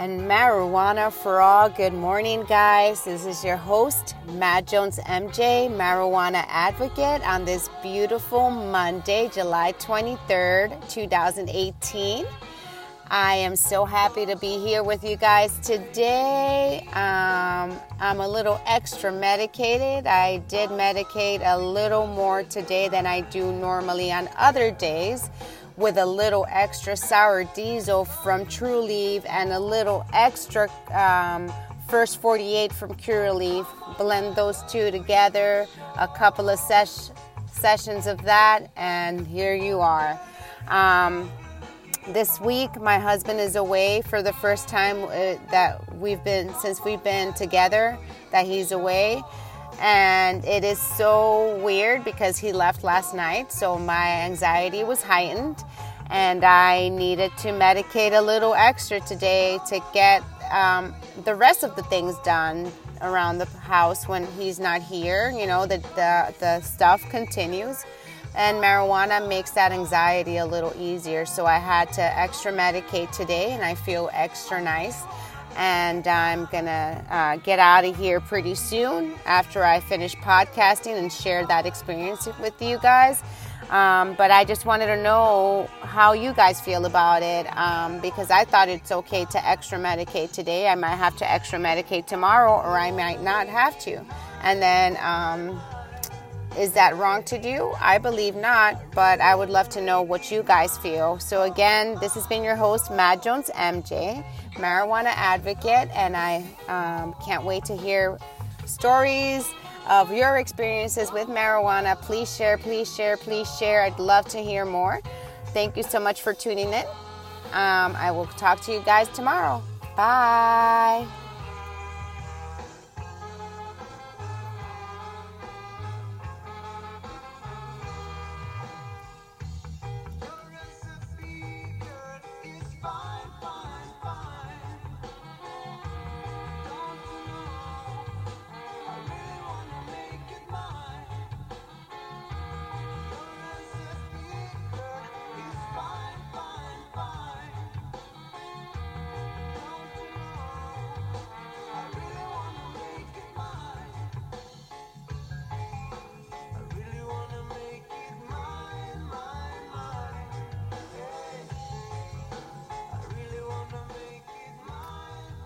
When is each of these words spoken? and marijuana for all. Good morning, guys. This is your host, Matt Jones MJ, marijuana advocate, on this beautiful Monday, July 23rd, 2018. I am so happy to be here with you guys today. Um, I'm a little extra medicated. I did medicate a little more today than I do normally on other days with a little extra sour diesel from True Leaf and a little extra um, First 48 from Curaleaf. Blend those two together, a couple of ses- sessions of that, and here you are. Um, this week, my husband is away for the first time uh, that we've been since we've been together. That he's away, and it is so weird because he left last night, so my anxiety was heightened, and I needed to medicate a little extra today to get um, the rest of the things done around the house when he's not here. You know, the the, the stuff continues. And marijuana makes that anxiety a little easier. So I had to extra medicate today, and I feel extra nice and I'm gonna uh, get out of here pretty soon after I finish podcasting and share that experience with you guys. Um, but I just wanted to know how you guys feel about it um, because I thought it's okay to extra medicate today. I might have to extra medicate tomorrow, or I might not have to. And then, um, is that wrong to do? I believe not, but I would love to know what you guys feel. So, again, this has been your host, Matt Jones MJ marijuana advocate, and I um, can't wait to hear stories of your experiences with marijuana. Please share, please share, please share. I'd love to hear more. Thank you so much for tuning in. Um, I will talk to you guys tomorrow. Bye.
and 0.00 0.22
marijuana 0.22 1.12
for 1.12 1.42
all. 1.42 1.68
Good 1.68 1.92
morning, 1.92 2.44
guys. 2.48 3.04
This 3.04 3.26
is 3.26 3.44
your 3.44 3.58
host, 3.58 4.14
Matt 4.32 4.66
Jones 4.66 4.98
MJ, 5.00 5.68
marijuana 5.68 6.42
advocate, 6.48 7.20
on 7.28 7.44
this 7.44 7.68
beautiful 7.82 8.50
Monday, 8.50 9.28
July 9.28 9.74
23rd, 9.74 10.88
2018. 10.88 12.24
I 13.10 13.34
am 13.34 13.54
so 13.56 13.84
happy 13.84 14.24
to 14.24 14.36
be 14.36 14.58
here 14.58 14.82
with 14.82 15.04
you 15.04 15.16
guys 15.16 15.58
today. 15.58 16.78
Um, 16.92 17.78
I'm 18.00 18.20
a 18.20 18.28
little 18.28 18.58
extra 18.64 19.12
medicated. 19.12 20.06
I 20.06 20.38
did 20.48 20.70
medicate 20.70 21.42
a 21.44 21.58
little 21.58 22.06
more 22.06 22.42
today 22.44 22.88
than 22.88 23.04
I 23.04 23.20
do 23.20 23.52
normally 23.52 24.12
on 24.12 24.30
other 24.38 24.70
days 24.70 25.28
with 25.80 25.96
a 25.96 26.04
little 26.04 26.46
extra 26.50 26.94
sour 26.94 27.44
diesel 27.54 28.04
from 28.04 28.44
True 28.44 28.80
Leaf 28.80 29.24
and 29.26 29.50
a 29.50 29.58
little 29.58 30.04
extra 30.12 30.68
um, 30.92 31.50
First 31.88 32.20
48 32.20 32.72
from 32.72 32.94
Curaleaf. 32.94 33.66
Blend 33.98 34.36
those 34.36 34.62
two 34.68 34.92
together, 34.92 35.66
a 35.98 36.06
couple 36.06 36.48
of 36.48 36.58
ses- 36.60 37.10
sessions 37.50 38.06
of 38.06 38.22
that, 38.22 38.70
and 38.76 39.26
here 39.26 39.56
you 39.56 39.80
are. 39.80 40.20
Um, 40.68 41.28
this 42.08 42.40
week, 42.40 42.80
my 42.80 42.98
husband 42.98 43.40
is 43.40 43.56
away 43.56 44.02
for 44.02 44.22
the 44.22 44.32
first 44.34 44.68
time 44.68 45.02
uh, 45.04 45.34
that 45.50 45.96
we've 45.96 46.22
been 46.22 46.54
since 46.54 46.80
we've 46.84 47.02
been 47.02 47.32
together. 47.32 47.98
That 48.30 48.46
he's 48.46 48.70
away, 48.70 49.22
and 49.78 50.44
it 50.44 50.64
is 50.64 50.80
so 50.80 51.56
weird 51.62 52.04
because 52.04 52.38
he 52.38 52.52
left 52.52 52.82
last 52.82 53.14
night, 53.14 53.52
so 53.52 53.78
my 53.78 54.22
anxiety 54.22 54.84
was 54.84 55.02
heightened, 55.02 55.62
and 56.10 56.44
I 56.44 56.88
needed 56.88 57.30
to 57.38 57.48
medicate 57.48 58.18
a 58.18 58.20
little 58.20 58.54
extra 58.54 59.00
today 59.00 59.58
to 59.68 59.80
get 59.92 60.22
um, 60.50 60.94
the 61.24 61.34
rest 61.34 61.62
of 61.62 61.76
the 61.76 61.82
things 61.84 62.16
done 62.24 62.70
around 63.02 63.38
the 63.38 63.46
house 63.46 64.08
when 64.08 64.26
he's 64.38 64.58
not 64.58 64.82
here. 64.82 65.30
You 65.30 65.46
know, 65.46 65.66
the 65.66 65.78
the, 65.94 66.34
the 66.40 66.60
stuff 66.60 67.02
continues. 67.10 67.84
And 68.36 68.58
marijuana 68.58 69.26
makes 69.28 69.50
that 69.52 69.72
anxiety 69.72 70.36
a 70.36 70.46
little 70.46 70.72
easier. 70.78 71.26
So 71.26 71.46
I 71.46 71.58
had 71.58 71.92
to 71.94 72.02
extra 72.02 72.52
medicate 72.52 73.10
today, 73.10 73.50
and 73.50 73.64
I 73.64 73.74
feel 73.74 74.08
extra 74.12 74.62
nice 74.62 75.02
and 75.56 76.06
I'm 76.06 76.46
gonna 76.50 77.04
uh, 77.10 77.36
get 77.36 77.58
out 77.58 77.84
of 77.84 77.96
here 77.96 78.20
pretty 78.20 78.54
soon 78.54 79.14
after 79.26 79.64
I 79.64 79.80
finish 79.80 80.14
podcasting 80.16 80.96
and 80.96 81.12
share 81.12 81.46
that 81.46 81.66
experience 81.66 82.28
with 82.40 82.60
you 82.60 82.78
guys. 82.78 83.22
Um, 83.70 84.14
but 84.14 84.32
I 84.32 84.44
just 84.44 84.66
wanted 84.66 84.86
to 84.86 85.00
know 85.00 85.68
how 85.80 86.12
you 86.12 86.32
guys 86.32 86.60
feel 86.60 86.86
about 86.86 87.22
it 87.22 87.46
um, 87.56 88.00
because 88.00 88.28
I 88.30 88.44
thought 88.44 88.68
it's 88.68 88.90
okay 88.90 89.24
to 89.26 89.46
extra 89.46 89.78
medicate 89.78 90.32
today. 90.32 90.66
I 90.66 90.74
might 90.74 90.96
have 90.96 91.16
to 91.18 91.30
extra 91.30 91.58
medicate 91.58 92.06
tomorrow, 92.06 92.52
or 92.52 92.76
I 92.76 92.90
might 92.90 93.22
not 93.22 93.46
have 93.46 93.78
to. 93.80 94.04
And 94.42 94.60
then, 94.60 94.96
um, 95.00 95.60
is 96.58 96.72
that 96.72 96.96
wrong 96.96 97.22
to 97.24 97.38
do? 97.38 97.72
I 97.80 97.98
believe 97.98 98.34
not, 98.34 98.80
but 98.92 99.20
I 99.20 99.34
would 99.34 99.50
love 99.50 99.68
to 99.70 99.80
know 99.80 100.02
what 100.02 100.30
you 100.30 100.42
guys 100.42 100.76
feel. 100.78 101.18
So, 101.18 101.42
again, 101.42 101.96
this 102.00 102.14
has 102.14 102.26
been 102.26 102.42
your 102.42 102.56
host, 102.56 102.90
Matt 102.90 103.22
Jones 103.22 103.50
MJ 103.54 104.24
marijuana 104.54 105.12
advocate, 105.16 105.88
and 105.94 106.16
I 106.16 106.44
um, 106.68 107.14
can't 107.24 107.44
wait 107.44 107.64
to 107.66 107.76
hear 107.76 108.18
stories 108.66 109.48
of 109.88 110.12
your 110.12 110.36
experiences 110.36 111.10
with 111.12 111.28
marijuana. 111.28 112.00
Please 112.00 112.34
share, 112.34 112.58
please 112.58 112.94
share, 112.94 113.16
please 113.16 113.52
share. 113.58 113.82
I'd 113.82 113.98
love 113.98 114.26
to 114.28 114.38
hear 114.38 114.64
more. 114.64 115.00
Thank 115.48 115.76
you 115.76 115.82
so 115.82 115.98
much 115.98 116.22
for 116.22 116.32
tuning 116.32 116.72
in. 116.72 116.84
Um, 117.52 117.96
I 117.96 118.12
will 118.12 118.26
talk 118.26 118.60
to 118.62 118.72
you 118.72 118.80
guys 118.80 119.08
tomorrow. 119.08 119.62
Bye. 119.96 121.06